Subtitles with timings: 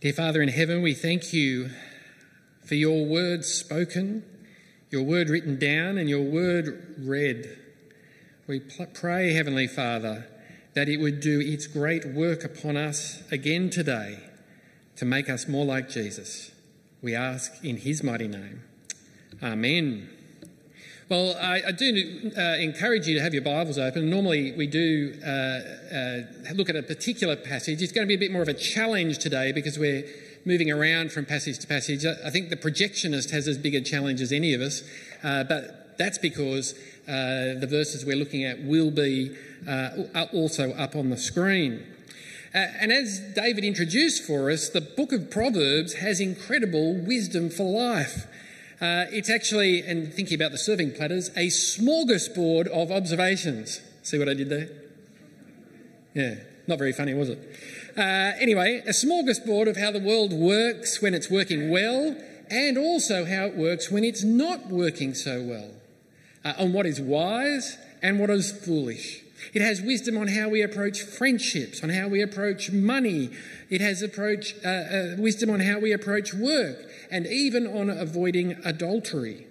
[0.00, 1.68] Dear Father in heaven, we thank you
[2.64, 4.24] for your word spoken,
[4.88, 7.58] your word written down, and your word read.
[8.46, 8.60] We
[8.94, 10.26] pray, Heavenly Father,
[10.72, 14.20] that it would do its great work upon us again today
[14.96, 16.50] to make us more like Jesus.
[17.02, 18.62] We ask in his mighty name.
[19.42, 20.08] Amen.
[21.10, 24.08] Well, I, I do uh, encourage you to have your Bibles open.
[24.08, 27.82] Normally, we do uh, uh, look at a particular passage.
[27.82, 30.04] It's going to be a bit more of a challenge today because we're
[30.44, 32.06] moving around from passage to passage.
[32.06, 34.84] I think the projectionist has as big a challenge as any of us,
[35.24, 36.74] uh, but that's because
[37.08, 39.36] uh, the verses we're looking at will be
[39.68, 41.84] uh, also up on the screen.
[42.54, 48.28] and as David introduced for us, the book of Proverbs has incredible wisdom for life.
[48.80, 53.80] Uh, it's actually, and thinking about the serving platters, a smorgasbord of observations.
[54.02, 54.68] See what I did there?
[56.14, 57.38] Yeah, not very funny, was it?
[57.96, 62.16] Uh, anyway, a smorgasbord of how the world works when it's working well,
[62.48, 65.70] and also how it works when it's not working so well,
[66.42, 69.22] uh, on what is wise and what is foolish.
[69.52, 73.30] It has wisdom on how we approach friendships, on how we approach money.
[73.68, 76.78] It has approach, uh, uh, wisdom on how we approach work,
[77.10, 79.46] and even on avoiding adultery.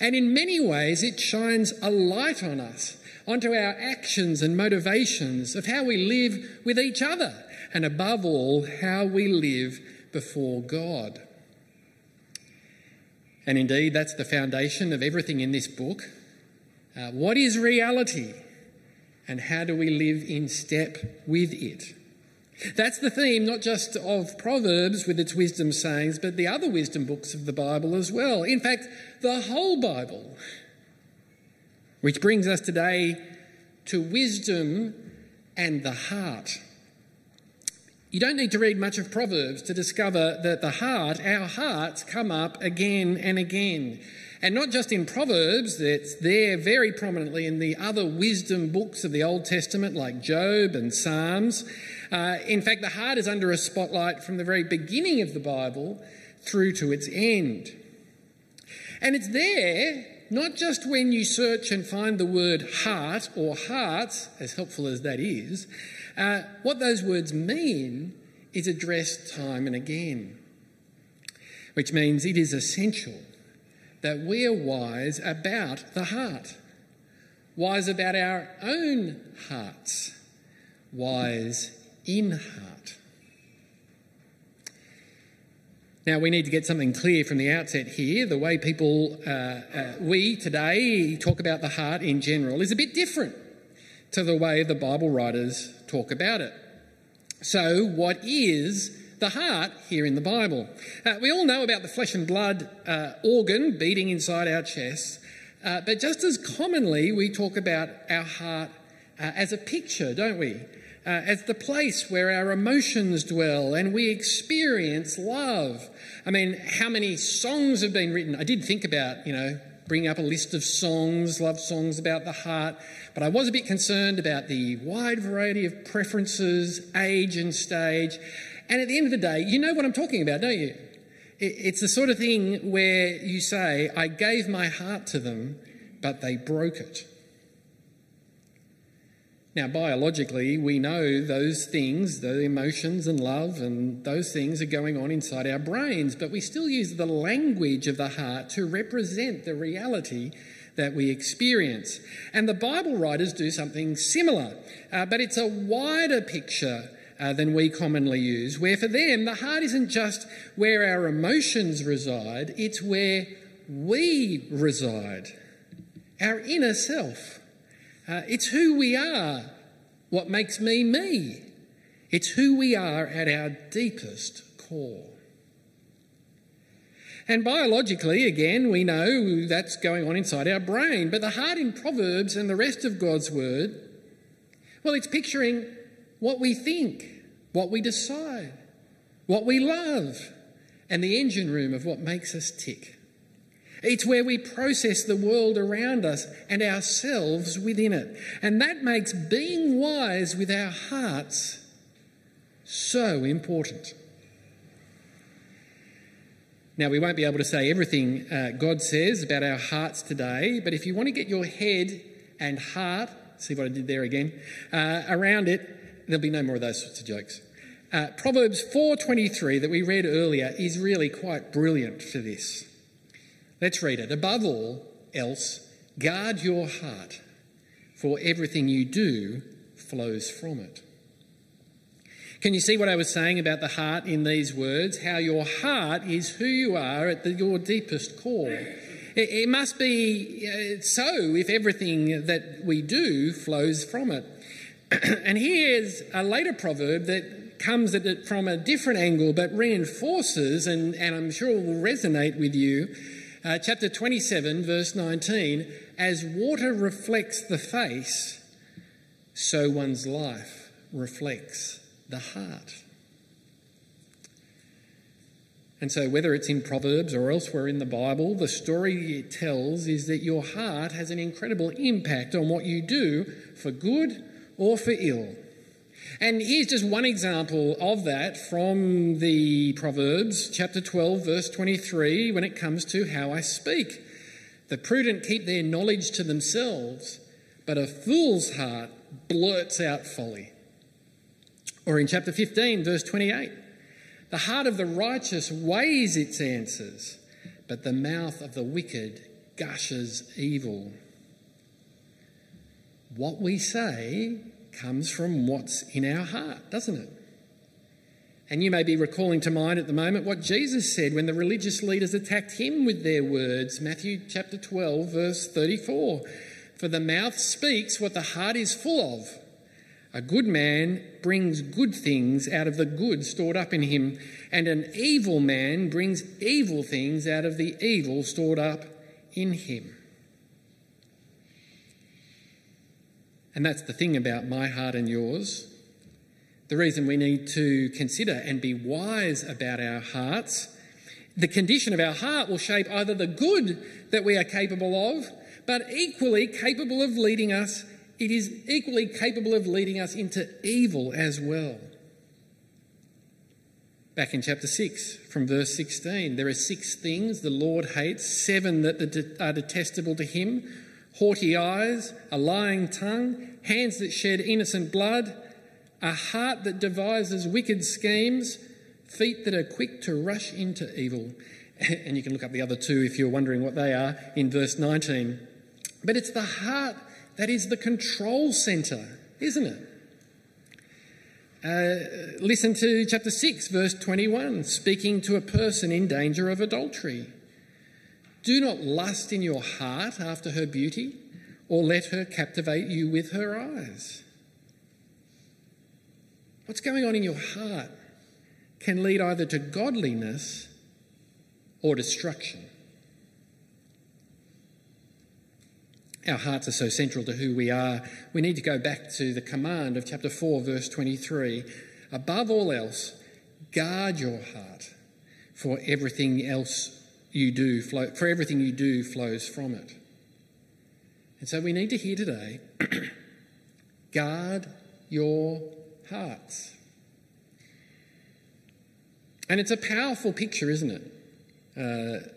[0.00, 5.54] And in many ways, it shines a light on us, onto our actions and motivations
[5.54, 9.80] of how we live with each other, and above all, how we live
[10.12, 11.20] before God.
[13.46, 16.02] And indeed, that's the foundation of everything in this book.
[16.96, 18.34] Uh, what is reality?
[19.28, 21.94] And how do we live in step with it?
[22.74, 27.04] That's the theme, not just of Proverbs with its wisdom sayings, but the other wisdom
[27.04, 28.42] books of the Bible as well.
[28.42, 28.88] In fact,
[29.20, 30.36] the whole Bible.
[32.00, 33.16] Which brings us today
[33.84, 34.94] to wisdom
[35.56, 36.58] and the heart.
[38.10, 42.02] You don't need to read much of Proverbs to discover that the heart, our hearts,
[42.02, 44.00] come up again and again.
[44.40, 49.10] And not just in Proverbs, it's there very prominently in the other wisdom books of
[49.10, 51.64] the Old Testament, like Job and Psalms.
[52.12, 55.40] Uh, in fact, the heart is under a spotlight from the very beginning of the
[55.40, 56.00] Bible
[56.42, 57.72] through to its end.
[59.00, 64.28] And it's there not just when you search and find the word heart or hearts,
[64.38, 65.66] as helpful as that is,
[66.16, 68.14] uh, what those words mean
[68.52, 70.38] is addressed time and again,
[71.74, 73.14] which means it is essential
[74.00, 76.56] that we are wise about the heart,
[77.56, 80.14] wise about our own hearts,
[80.92, 82.96] wise in heart.
[86.06, 88.24] Now, we need to get something clear from the outset here.
[88.24, 92.76] The way people, uh, uh, we today talk about the heart in general is a
[92.76, 93.36] bit different
[94.12, 96.54] to the way the Bible writers talk about it.
[97.42, 100.68] So, what is the heart here in the Bible?
[101.04, 105.18] Uh, we all know about the flesh and blood uh, organ beating inside our chests,
[105.64, 108.70] uh, but just as commonly, we talk about our heart
[109.18, 110.60] uh, as a picture, don't we?
[111.08, 115.88] uh, as the place where our emotions dwell and we experience love.
[116.26, 118.36] I mean, how many songs have been written?
[118.36, 122.26] I did think about, you know, bring up a list of songs, love songs about
[122.26, 122.76] the heart,
[123.14, 128.18] but I was a bit concerned about the wide variety of preferences, age, and stage.
[128.68, 130.74] And at the end of the day, you know what I'm talking about, don't you?
[131.40, 135.58] It's the sort of thing where you say, I gave my heart to them,
[136.02, 137.06] but they broke it.
[139.54, 144.96] Now, biologically, we know those things, the emotions and love and those things are going
[144.96, 149.44] on inside our brains, but we still use the language of the heart to represent
[149.44, 150.32] the reality
[150.76, 151.98] that we experience.
[152.32, 154.56] And the Bible writers do something similar,
[154.92, 156.90] uh, but it's a wider picture.
[157.20, 160.24] Uh, than we commonly use, where for them the heart isn't just
[160.54, 163.26] where our emotions reside, it's where
[163.68, 165.26] we reside,
[166.20, 167.40] our inner self.
[168.06, 169.50] Uh, it's who we are,
[170.10, 171.42] what makes me me.
[172.10, 175.04] It's who we are at our deepest core.
[177.26, 181.10] And biologically, again, we know that's going on inside our brain.
[181.10, 183.78] But the heart in Proverbs and the rest of God's Word,
[184.82, 185.66] well, it's picturing
[186.20, 187.04] what we think,
[187.52, 188.52] what we decide,
[189.26, 190.32] what we love,
[190.90, 192.98] and the engine room of what makes us tick.
[193.82, 198.16] It's where we process the world around us and ourselves within it.
[198.42, 201.60] And that makes being wise with our hearts
[202.64, 203.94] so important.
[206.76, 210.60] Now, we won't be able to say everything uh, God says about our hearts today,
[210.62, 212.00] but if you want to get your head
[212.38, 214.32] and heart, see what I did there again,
[214.72, 215.68] uh, around it,
[216.08, 217.40] there'll be no more of those sorts of jokes.
[217.92, 222.64] Uh, Proverbs 4:23 that we read earlier is really quite brilliant for this.
[223.60, 224.12] Let's read it.
[224.12, 225.60] Above all else,
[225.98, 227.20] guard your heart,
[227.96, 229.42] for everything you do
[229.74, 230.82] flows from it.
[232.40, 235.02] Can you see what I was saying about the heart in these words?
[235.02, 238.52] How your heart is who you are at the, your deepest core.
[238.52, 244.24] It, it must be uh, so if everything that we do flows from it.
[245.24, 250.66] and here's a later proverb that comes at it from a different angle but reinforces,
[250.66, 252.94] and, and I'm sure will resonate with you.
[253.44, 255.66] Uh, chapter 27, verse 19
[255.98, 258.42] As water reflects the face,
[259.34, 262.82] so one's life reflects the heart.
[265.80, 269.86] And so, whether it's in Proverbs or elsewhere in the Bible, the story it tells
[269.86, 273.24] is that your heart has an incredible impact on what you do
[273.54, 274.27] for good
[274.58, 275.34] or for ill.
[276.20, 282.44] And here's just one example of that from the Proverbs, chapter 12, verse 23, when
[282.44, 284.02] it comes to how I speak.
[284.68, 287.20] The prudent keep their knowledge to themselves,
[287.66, 288.90] but a fool's heart
[289.28, 290.52] blurts out folly.
[291.86, 293.50] Or in chapter 15, verse 28,
[294.30, 297.18] the heart of the righteous weighs its answers,
[297.66, 299.22] but the mouth of the wicked
[299.56, 300.92] gushes evil.
[303.16, 304.38] What we say
[304.72, 307.08] comes from what's in our heart, doesn't it?
[308.50, 311.34] And you may be recalling to mind at the moment what Jesus said when the
[311.34, 313.80] religious leaders attacked him with their words.
[313.80, 316.22] Matthew chapter 12, verse 34.
[316.76, 319.28] For the mouth speaks what the heart is full of.
[320.14, 324.18] A good man brings good things out of the good stored up in him,
[324.50, 328.84] and an evil man brings evil things out of the evil stored up
[329.34, 329.97] in him.
[333.58, 335.66] And that's the thing about my heart and yours.
[336.68, 340.68] The reason we need to consider and be wise about our hearts.
[341.36, 345.26] The condition of our heart will shape either the good that we are capable of,
[345.66, 347.84] but equally capable of leading us,
[348.20, 351.78] it is equally capable of leading us into evil as well.
[354.14, 358.82] Back in chapter 6, from verse 16, there are six things the Lord hates, seven
[358.82, 360.62] that are detestable to him
[361.18, 365.34] haughty eyes, a lying tongue, hands that shed innocent blood,
[366.00, 368.58] a heart that devises wicked schemes,
[369.06, 371.32] feet that are quick to rush into evil.
[372.04, 374.50] And you can look up the other two if you're wondering what they are in
[374.50, 375.38] verse 19.
[376.02, 376.96] But it's the heart
[377.36, 379.88] that is the control centre, isn't it?
[381.64, 387.26] Uh, listen to chapter 6, verse 21, speaking to a person in danger of adultery.
[388.48, 391.14] Do not lust in your heart after her beauty,
[391.68, 394.24] or let her captivate you with her eyes.
[396.64, 397.90] What's going on in your heart
[398.80, 400.66] can lead either to godliness
[401.82, 402.64] or destruction.
[406.26, 408.00] Our hearts are so central to who we are.
[408.32, 411.64] We need to go back to the command of chapter 4, verse 23.
[412.12, 413.12] Above all else,
[413.72, 414.94] guard your heart,
[415.54, 416.97] for everything else
[417.32, 419.94] you do flow, for everything you do flows from it.
[421.40, 422.60] And so we need to hear today
[424.12, 424.66] guard
[425.08, 425.60] your
[426.10, 426.74] hearts.
[429.48, 431.12] And it's a powerful picture, isn't it?
[431.76, 432.28] Uh,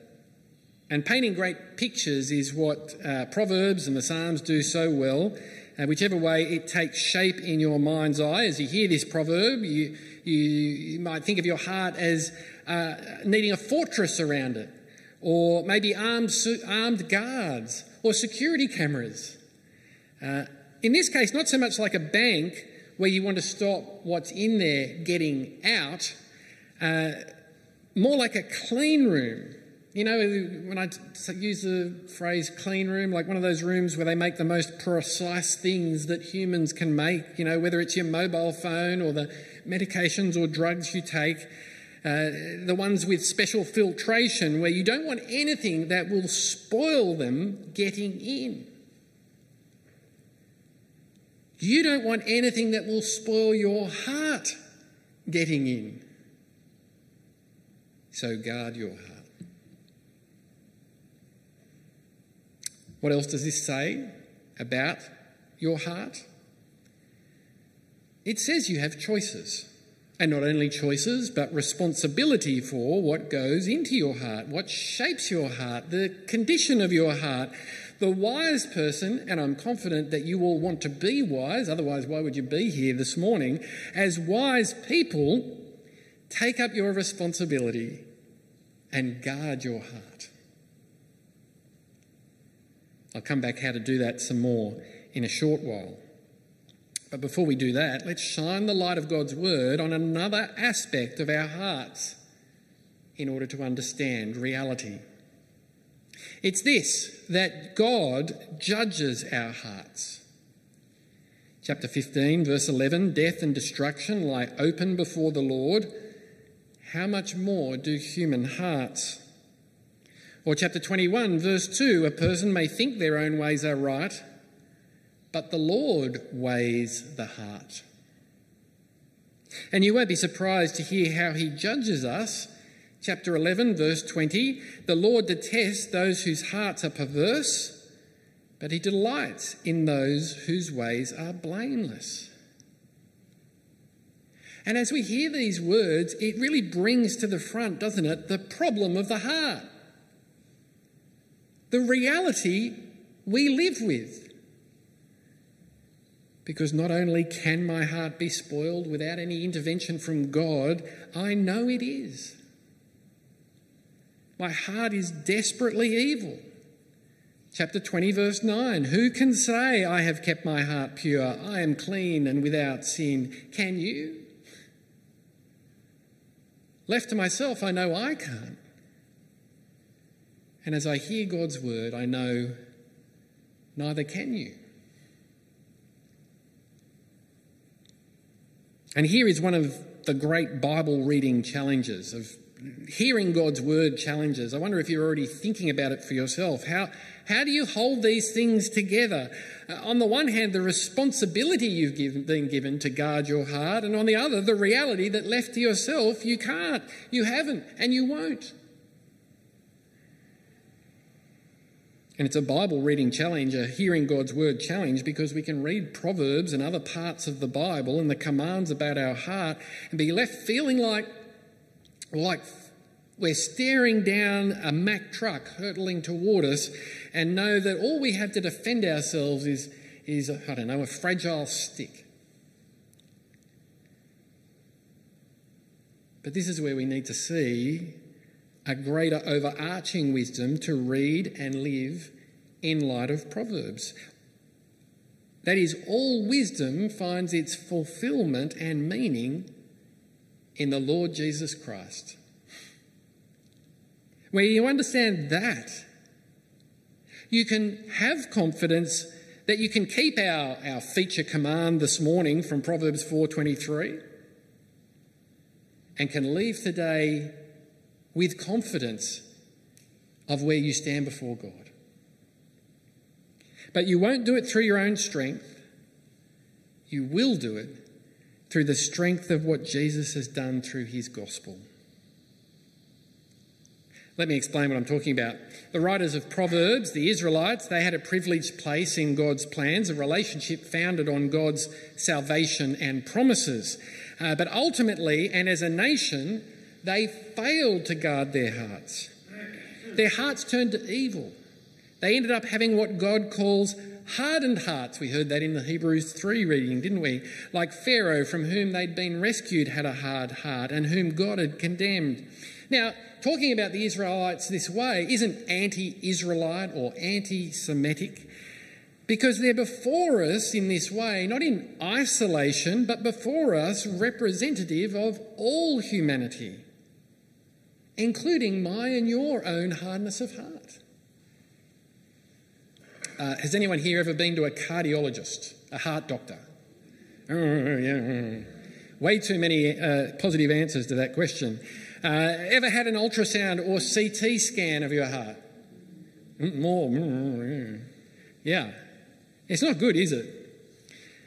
[0.89, 5.35] and painting great pictures is what uh, Proverbs and the Psalms do so well.
[5.79, 9.63] Uh, whichever way it takes shape in your mind's eye, as you hear this proverb,
[9.63, 12.31] you, you, you might think of your heart as
[12.67, 12.95] uh,
[13.25, 14.69] needing a fortress around it
[15.21, 16.31] or maybe armed,
[16.67, 19.37] armed guards or security cameras.
[20.21, 20.43] Uh,
[20.83, 22.65] in this case, not so much like a bank
[22.97, 26.15] where you want to stop what's in there getting out,
[26.81, 27.11] uh,
[27.95, 29.55] more like a clean room.
[29.93, 30.17] You know,
[30.67, 30.89] when I
[31.33, 34.79] use the phrase clean room, like one of those rooms where they make the most
[34.79, 39.29] precise things that humans can make, you know, whether it's your mobile phone or the
[39.67, 41.45] medications or drugs you take,
[42.03, 47.71] uh, the ones with special filtration, where you don't want anything that will spoil them
[47.73, 48.67] getting in.
[51.59, 54.57] You don't want anything that will spoil your heart
[55.29, 56.03] getting in.
[58.11, 59.21] So guard your heart.
[62.99, 64.09] What else does this say
[64.59, 64.97] about
[65.59, 66.25] your heart?
[68.25, 69.70] It says you have choices.
[70.21, 75.49] And not only choices, but responsibility for what goes into your heart, what shapes your
[75.49, 77.49] heart, the condition of your heart,
[78.01, 82.19] The wise person, and I'm confident that you all want to be wise, otherwise, why
[82.19, 83.63] would you be here this morning?
[83.93, 85.55] As wise people,
[86.27, 87.99] take up your responsibility
[88.91, 90.29] and guard your heart.
[93.13, 94.81] I'll come back how to do that some more
[95.13, 95.95] in a short while.
[97.11, 101.19] But before we do that, let's shine the light of God's word on another aspect
[101.19, 102.15] of our hearts
[103.17, 104.99] in order to understand reality.
[106.41, 110.21] It's this that God judges our hearts.
[111.61, 115.91] Chapter 15, verse 11 Death and destruction lie open before the Lord.
[116.93, 119.19] How much more do human hearts?
[120.43, 124.23] Or chapter 21, verse 2 A person may think their own ways are right,
[125.31, 127.83] but the Lord weighs the heart.
[129.71, 132.47] And you won't be surprised to hear how he judges us.
[133.01, 137.89] Chapter 11, verse 20 The Lord detests those whose hearts are perverse,
[138.59, 142.29] but he delights in those whose ways are blameless.
[144.65, 148.37] And as we hear these words, it really brings to the front, doesn't it, the
[148.37, 149.63] problem of the heart.
[151.71, 152.73] The reality
[153.25, 154.30] we live with.
[156.43, 160.83] Because not only can my heart be spoiled without any intervention from God,
[161.15, 162.35] I know it is.
[164.39, 166.39] My heart is desperately evil.
[167.53, 171.37] Chapter 20, verse 9 Who can say, I have kept my heart pure?
[171.45, 173.35] I am clean and without sin.
[173.51, 174.17] Can you?
[176.87, 178.57] Left to myself, I know I can't.
[180.65, 182.55] And as I hear God's word, I know
[183.75, 184.55] neither can you.
[188.95, 192.27] And here is one of the great Bible reading challenges of
[192.87, 194.53] hearing God's word challenges.
[194.53, 196.65] I wonder if you're already thinking about it for yourself.
[196.65, 196.89] How,
[197.27, 199.31] how do you hold these things together?
[199.67, 203.83] Uh, on the one hand, the responsibility you've given, been given to guard your heart,
[203.83, 207.93] and on the other, the reality that left to yourself, you can't, you haven't, and
[207.93, 208.53] you won't.
[212.21, 215.91] And it's a Bible reading challenge, a hearing God's word challenge, because we can read
[215.91, 219.57] Proverbs and other parts of the Bible and the commands about our heart
[219.89, 221.07] and be left feeling like,
[222.13, 222.43] like
[223.17, 226.69] we're staring down a Mack truck hurtling toward us
[227.11, 229.73] and know that all we have to defend ourselves is,
[230.05, 232.05] is I don't know, a fragile stick.
[236.21, 237.95] But this is where we need to see
[238.65, 242.11] a greater overarching wisdom to read and live
[242.61, 243.93] in light of Proverbs.
[245.43, 249.49] That is, all wisdom finds its fulfillment and meaning
[250.55, 252.17] in the Lord Jesus Christ.
[254.29, 255.71] Where you understand that,
[257.29, 259.05] you can have confidence
[259.47, 264.01] that you can keep our, our feature command this morning from Proverbs 4:23
[265.97, 267.31] and can leave today
[268.13, 269.21] with confidence
[270.27, 271.69] of where you stand before God.
[273.73, 275.59] But you won't do it through your own strength.
[276.89, 277.87] You will do it
[278.49, 281.57] through the strength of what Jesus has done through his gospel.
[284.17, 285.37] Let me explain what I'm talking about.
[285.71, 289.95] The writers of Proverbs, the Israelites, they had a privileged place in God's plans, a
[289.95, 293.77] relationship founded on God's salvation and promises.
[294.19, 296.43] Uh, but ultimately, and as a nation,
[296.83, 299.09] they failed to guard their hearts.
[299.93, 301.31] Their hearts turned to evil.
[301.99, 303.75] They ended up having what God calls
[304.15, 304.99] hardened hearts.
[304.99, 307.21] We heard that in the Hebrews 3 reading, didn't we?
[307.53, 311.59] Like Pharaoh, from whom they'd been rescued, had a hard heart and whom God had
[311.59, 312.25] condemned.
[312.69, 318.27] Now, talking about the Israelites this way isn't anti Israelite or anti Semitic
[319.07, 325.19] because they're before us in this way, not in isolation, but before us representative of
[325.37, 326.55] all humanity
[327.97, 330.79] including my and your own hardness of heart.
[333.19, 336.39] Uh, has anyone here ever been to a cardiologist, a heart doctor?
[337.29, 338.39] Oh, yeah.
[338.99, 341.59] Way too many uh, positive answers to that question.
[342.03, 345.37] Uh, ever had an ultrasound or CT scan of your heart?
[346.39, 346.89] Mm, more.
[346.89, 347.81] Mm,
[348.43, 348.71] yeah.
[349.47, 350.25] It's not good, is it?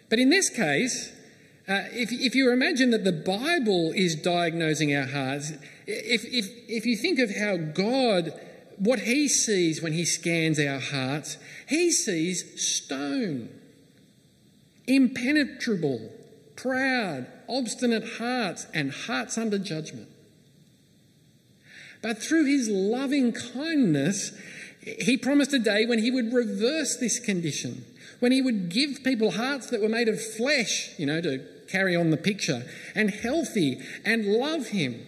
[0.09, 1.13] But in this case,
[1.69, 5.53] uh, if, if you imagine that the Bible is diagnosing our hearts,
[5.87, 8.33] if, if, if you think of how God,
[8.79, 11.37] what He sees when He scans our hearts,
[11.69, 13.49] He sees stone,
[14.87, 16.11] impenetrable,
[16.57, 20.09] proud, obstinate hearts, and hearts under judgment.
[22.03, 24.33] But through His loving kindness,
[24.81, 27.85] He promised a day when he would reverse this condition,
[28.21, 31.97] when he would give people hearts that were made of flesh, you know, to carry
[31.97, 32.65] on the picture,
[32.95, 35.07] and healthy and love him.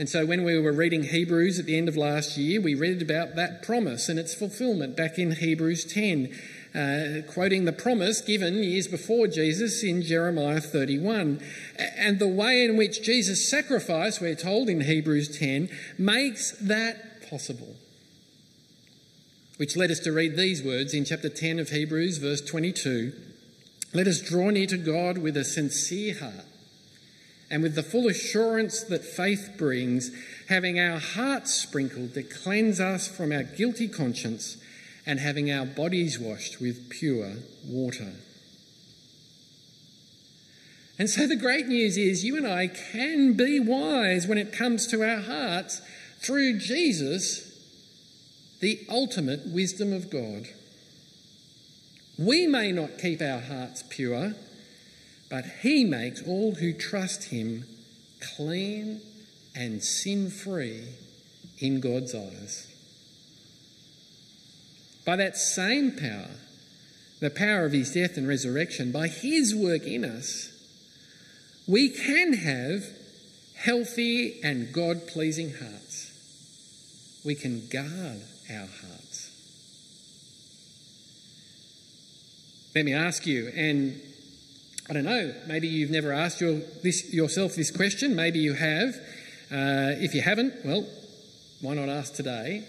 [0.00, 3.02] And so when we were reading Hebrews at the end of last year, we read
[3.02, 6.32] about that promise and its fulfillment back in Hebrews 10
[6.74, 11.42] uh, quoting the promise given years before Jesus in Jeremiah 31.
[11.98, 17.76] And the way in which Jesus' sacrifice, we're told in Hebrews 10, makes that possible.
[19.58, 23.12] Which led us to read these words in chapter 10 of Hebrews, verse 22.
[23.92, 26.46] Let us draw near to God with a sincere heart
[27.50, 30.10] and with the full assurance that faith brings,
[30.48, 34.56] having our hearts sprinkled to cleanse us from our guilty conscience
[35.04, 37.34] and having our bodies washed with pure
[37.66, 38.12] water.
[40.98, 44.86] And so the great news is you and I can be wise when it comes
[44.88, 45.80] to our hearts
[46.20, 47.58] through Jesus,
[48.60, 50.46] the ultimate wisdom of God.
[52.18, 54.34] We may not keep our hearts pure,
[55.30, 57.64] but He makes all who trust Him
[58.36, 59.00] clean
[59.54, 60.84] and sin free
[61.58, 62.66] in God's eyes.
[65.04, 66.30] By that same power,
[67.20, 70.48] the power of his death and resurrection, by his work in us,
[71.66, 72.84] we can have
[73.54, 77.20] healthy and God pleasing hearts.
[77.24, 79.30] We can guard our hearts.
[82.74, 84.00] Let me ask you, and
[84.90, 88.96] I don't know, maybe you've never asked your, this, yourself this question, maybe you have.
[89.48, 90.84] Uh, if you haven't, well,
[91.60, 92.64] why not ask today?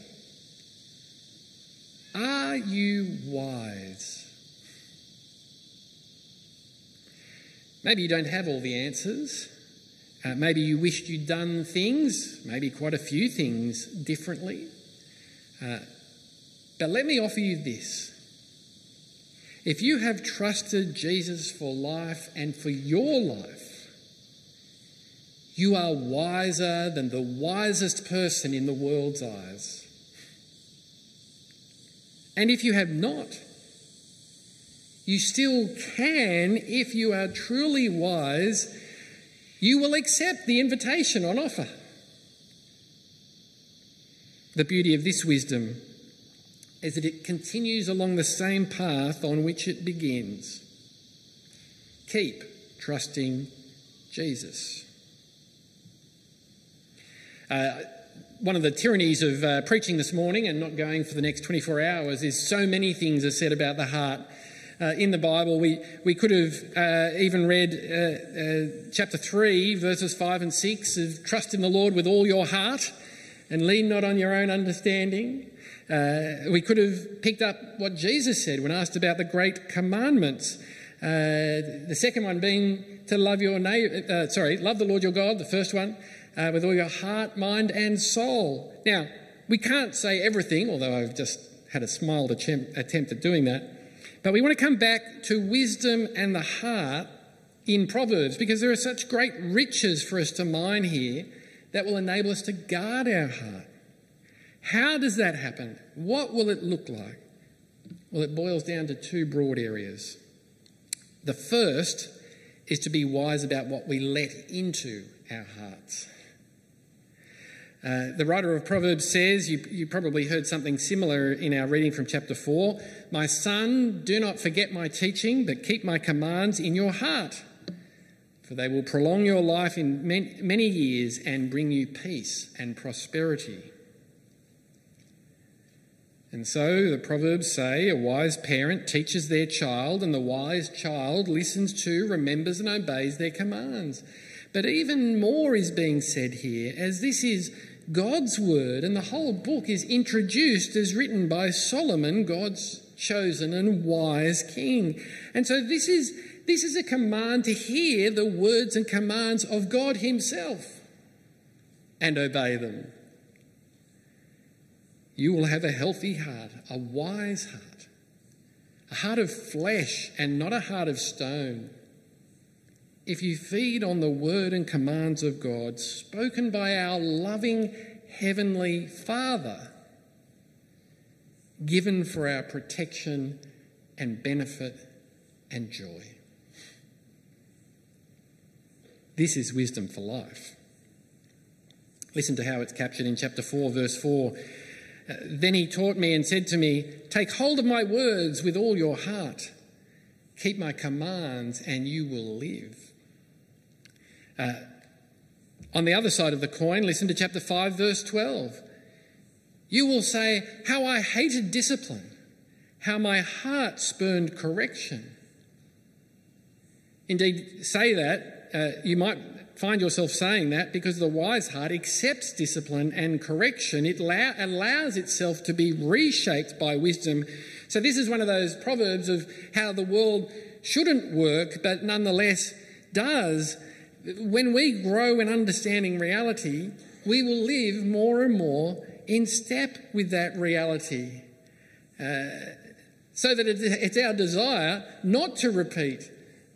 [2.14, 4.32] Are you wise?
[7.84, 9.50] Maybe you don't have all the answers.
[10.24, 14.68] Uh, maybe you wished you'd done things, maybe quite a few things differently.
[15.60, 15.80] Uh,
[16.78, 18.11] but let me offer you this.
[19.64, 23.90] If you have trusted Jesus for life and for your life,
[25.54, 29.88] you are wiser than the wisest person in the world's eyes.
[32.36, 33.40] And if you have not,
[35.06, 38.76] you still can, if you are truly wise,
[39.60, 41.68] you will accept the invitation on offer.
[44.56, 45.80] The beauty of this wisdom
[46.82, 50.64] is that it continues along the same path on which it begins.
[52.08, 52.44] Keep
[52.80, 53.48] trusting
[54.12, 54.86] Jesus.
[57.50, 57.82] Uh,
[58.40, 61.42] one of the tyrannies of uh, preaching this morning and not going for the next
[61.42, 64.22] 24 hours is so many things are said about the heart.
[64.80, 69.76] Uh, in the Bible, we, we could have uh, even read uh, uh, chapter 3,
[69.76, 72.92] verses 5 and 6 of trust in the Lord with all your heart
[73.52, 75.51] and lean not on your own understanding.
[75.92, 80.58] Uh, we could have picked up what Jesus said when asked about the great commandments.
[81.02, 85.46] the second one being to love your neighbor, sorry, love the Lord your God, the
[85.46, 85.98] first one,
[86.38, 88.74] uh, with all your heart, mind, and soul.
[88.86, 89.08] Now,
[89.50, 91.40] we can't say everything, although I've just
[91.74, 93.64] had a smiled attempt at doing that.
[94.24, 97.08] But we want to come back to wisdom and the heart
[97.66, 101.26] in Proverbs because there are such great riches for us to mine here
[101.74, 103.66] that will enable us to guard our heart.
[104.62, 105.80] How does that happen?
[105.96, 107.20] What will it look like?
[108.12, 110.18] Well, it boils down to two broad areas.
[111.24, 112.10] The first
[112.68, 116.08] is to be wise about what we let into our hearts.
[117.84, 121.92] Uh, the writer of Proverbs says, you, you probably heard something similar in our reading
[121.92, 122.80] from chapter 4
[123.12, 127.42] My son, do not forget my teaching, but keep my commands in your heart,
[128.44, 133.72] for they will prolong your life in many years and bring you peace and prosperity.
[136.32, 141.28] And so the Proverbs say a wise parent teaches their child, and the wise child
[141.28, 144.02] listens to, remembers, and obeys their commands.
[144.54, 147.54] But even more is being said here, as this is
[147.92, 153.84] God's word, and the whole book is introduced as written by Solomon, God's chosen and
[153.84, 155.02] wise king.
[155.34, 156.14] And so this is,
[156.48, 160.80] this is a command to hear the words and commands of God Himself
[162.00, 162.92] and obey them.
[165.22, 167.88] You will have a healthy heart, a wise heart,
[168.90, 171.70] a heart of flesh and not a heart of stone.
[173.06, 177.72] If you feed on the word and commands of God spoken by our loving
[178.10, 179.70] Heavenly Father,
[181.68, 183.38] given for our protection
[184.00, 184.76] and benefit
[185.52, 186.02] and joy.
[189.18, 190.56] This is wisdom for life.
[192.16, 194.36] Listen to how it's captured in chapter 4, verse 4.
[195.08, 198.78] Then he taught me and said to me, Take hold of my words with all
[198.78, 199.52] your heart.
[200.38, 202.92] Keep my commands, and you will live.
[204.40, 204.54] Uh,
[205.74, 208.62] on the other side of the coin, listen to chapter 5, verse 12.
[209.70, 212.12] You will say, How I hated discipline,
[212.80, 215.16] how my heart spurned correction.
[217.08, 218.50] Indeed, say that.
[218.54, 219.18] Uh, you might
[219.56, 223.86] find yourself saying that because the wise heart accepts discipline and correction.
[223.86, 227.26] It allow, allows itself to be reshaped by wisdom.
[227.68, 232.54] So, this is one of those proverbs of how the world shouldn't work, but nonetheless
[232.94, 233.58] does.
[234.04, 236.72] When we grow in understanding reality,
[237.06, 241.22] we will live more and more in step with that reality.
[242.00, 242.56] Uh,
[243.14, 246.10] so that it's our desire not to repeat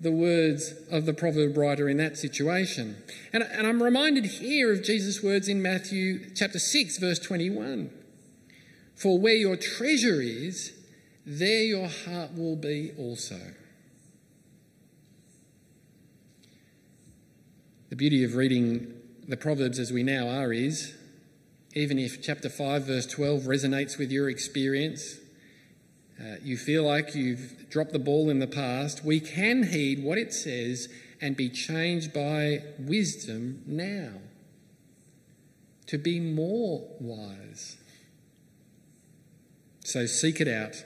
[0.05, 2.95] the words of the proverb writer in that situation.
[3.33, 7.89] And, and I'm reminded here of Jesus' words in Matthew chapter 6, verse 21.
[8.95, 10.73] For where your treasure is,
[11.25, 13.39] there your heart will be also.
[17.89, 18.93] The beauty of reading
[19.27, 20.93] the Proverbs as we now are is,
[21.73, 25.15] even if chapter 5, verse 12 resonates with your experience,
[26.19, 30.17] uh, you feel like you've dropped the ball in the past, we can heed what
[30.17, 30.88] it says
[31.21, 34.12] and be changed by wisdom now
[35.88, 37.78] to be more wise.
[39.84, 40.84] So seek it out.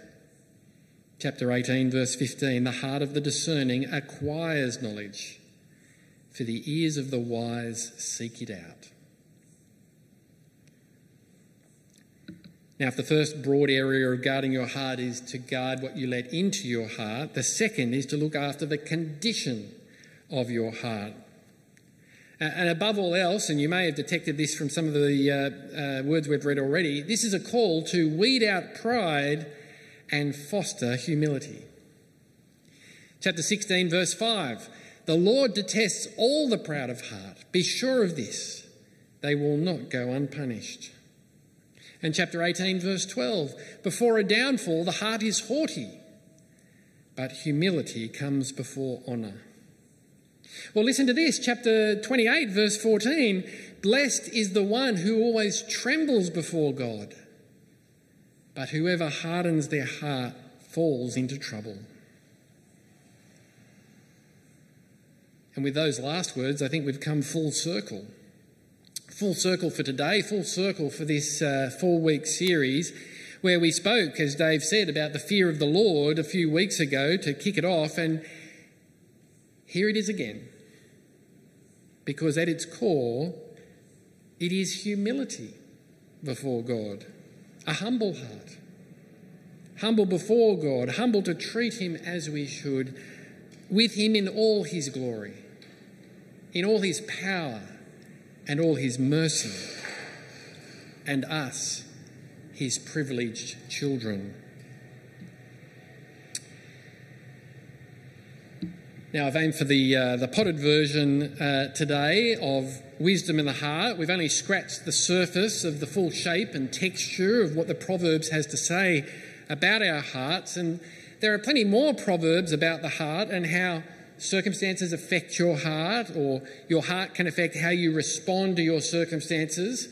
[1.19, 5.39] Chapter 18, verse 15 The heart of the discerning acquires knowledge,
[6.31, 8.89] for the ears of the wise seek it out.
[12.79, 16.07] Now, if the first broad area of guarding your heart is to guard what you
[16.07, 19.75] let into your heart, the second is to look after the condition
[20.31, 21.11] of your heart.
[22.39, 25.99] And above all else, and you may have detected this from some of the uh,
[25.99, 29.47] uh, words we've read already, this is a call to weed out pride
[30.09, 31.63] and foster humility.
[33.19, 34.69] Chapter 16, verse 5
[35.05, 37.43] The Lord detests all the proud of heart.
[37.51, 38.65] Be sure of this,
[39.19, 40.91] they will not go unpunished.
[42.01, 45.89] And chapter 18, verse 12 Before a downfall, the heart is haughty,
[47.15, 49.41] but humility comes before honour.
[50.73, 53.49] Well, listen to this, chapter 28, verse 14
[53.81, 57.15] Blessed is the one who always trembles before God,
[58.55, 61.79] but whoever hardens their heart falls into trouble.
[65.55, 68.05] And with those last words, I think we've come full circle
[69.19, 72.93] full circle for today, full circle for this uh, four week series
[73.41, 76.79] where we spoke, as Dave said, about the fear of the Lord a few weeks
[76.79, 77.97] ago to kick it off.
[77.97, 78.25] And
[79.65, 80.47] here it is again.
[82.05, 83.33] Because at its core,
[84.39, 85.53] it is humility
[86.23, 87.05] before God,
[87.67, 88.57] a humble heart.
[89.81, 92.97] Humble before God, humble to treat Him as we should,
[93.69, 95.33] with Him in all His glory,
[96.53, 97.63] in all His power
[98.49, 99.51] and all his mercy,
[101.05, 101.85] and us,
[102.51, 104.33] his privileged children.
[109.13, 113.53] Now, I've aimed for the, uh, the potted version uh, today of Wisdom in the
[113.53, 113.99] Heart.
[113.99, 118.29] We've only scratched the surface of the full shape and texture of what the Proverbs
[118.29, 119.05] has to say
[119.47, 120.57] about our hearts.
[120.57, 120.79] And
[121.21, 123.83] there are plenty more Proverbs about the heart and how
[124.19, 129.87] circumstances affect your heart, or your heart can affect how you respond to your circumstances,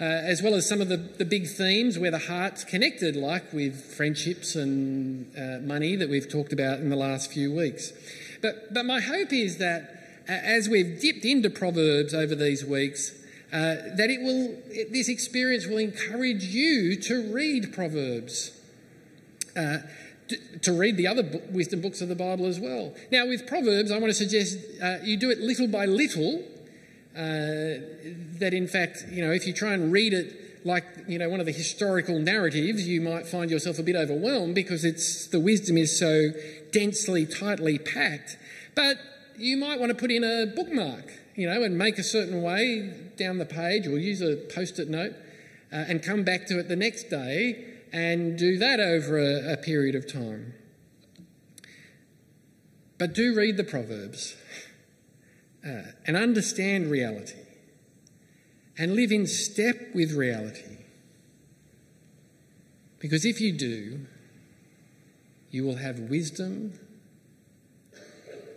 [0.00, 3.52] uh, as well as some of the, the big themes where the heart's connected, like
[3.52, 7.92] with friendships and uh, money that we've talked about in the last few weeks.
[8.40, 13.12] But, but my hope is that uh, as we've dipped into Proverbs over these weeks,
[13.52, 14.56] uh, that it will,
[14.90, 18.58] this experience will encourage you to read Proverbs.
[19.54, 19.78] Uh,
[20.62, 22.94] to read the other wisdom books of the Bible as well.
[23.10, 26.44] Now, with Proverbs, I want to suggest uh, you do it little by little.
[27.14, 27.84] Uh,
[28.38, 31.40] that in fact, you know, if you try and read it like you know one
[31.40, 35.76] of the historical narratives, you might find yourself a bit overwhelmed because it's the wisdom
[35.76, 36.30] is so
[36.70, 38.38] densely, tightly packed.
[38.74, 38.96] But
[39.36, 42.94] you might want to put in a bookmark, you know, and make a certain way
[43.18, 45.12] down the page, or use a post-it note,
[45.70, 49.56] uh, and come back to it the next day and do that over a, a
[49.56, 50.54] period of time.
[52.98, 54.36] But do read the Proverbs
[55.66, 57.38] uh, and understand reality
[58.78, 60.78] and live in step with reality.
[62.98, 64.06] Because if you do,
[65.50, 66.78] you will have wisdom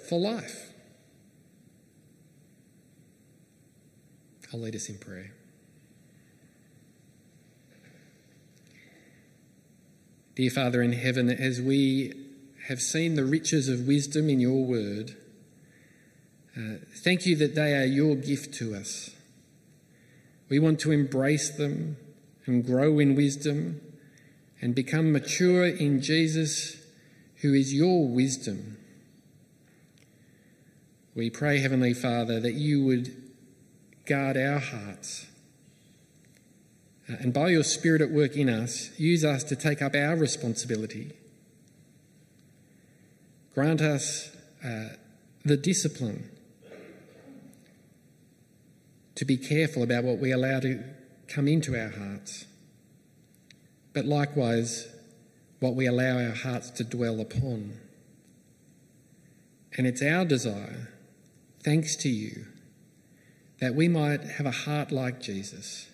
[0.08, 0.72] for life.
[4.54, 5.34] I'll lead us in prayer.
[10.36, 12.14] Dear Father in heaven, as we
[12.68, 15.16] have seen the riches of wisdom in your word,
[16.58, 19.12] uh, thank you that they are your gift to us.
[20.50, 21.96] We want to embrace them
[22.46, 23.80] and grow in wisdom
[24.60, 26.84] and become mature in Jesus,
[27.38, 28.78] who is your wisdom.
[31.16, 33.32] We pray, Heavenly Father, that you would
[34.06, 35.28] guard our hearts.
[37.08, 40.16] Uh, and by your Spirit at work in us, use us to take up our
[40.16, 41.14] responsibility.
[43.54, 44.90] Grant us uh,
[45.44, 46.30] the discipline
[49.16, 50.84] to be careful about what we allow to
[51.28, 52.46] come into our hearts,
[53.94, 54.88] but likewise
[55.60, 57.80] what we allow our hearts to dwell upon.
[59.78, 60.90] And it's our desire,
[61.64, 62.46] thanks to you,
[63.60, 65.88] that we might have a heart like Jesus,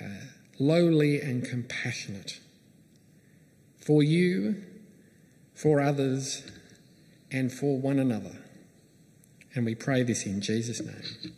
[0.00, 0.26] uh,
[0.58, 2.40] lowly and compassionate
[3.78, 4.62] for you,
[5.54, 6.42] for others,
[7.30, 8.38] and for one another.
[9.54, 11.34] And we pray this in Jesus' name.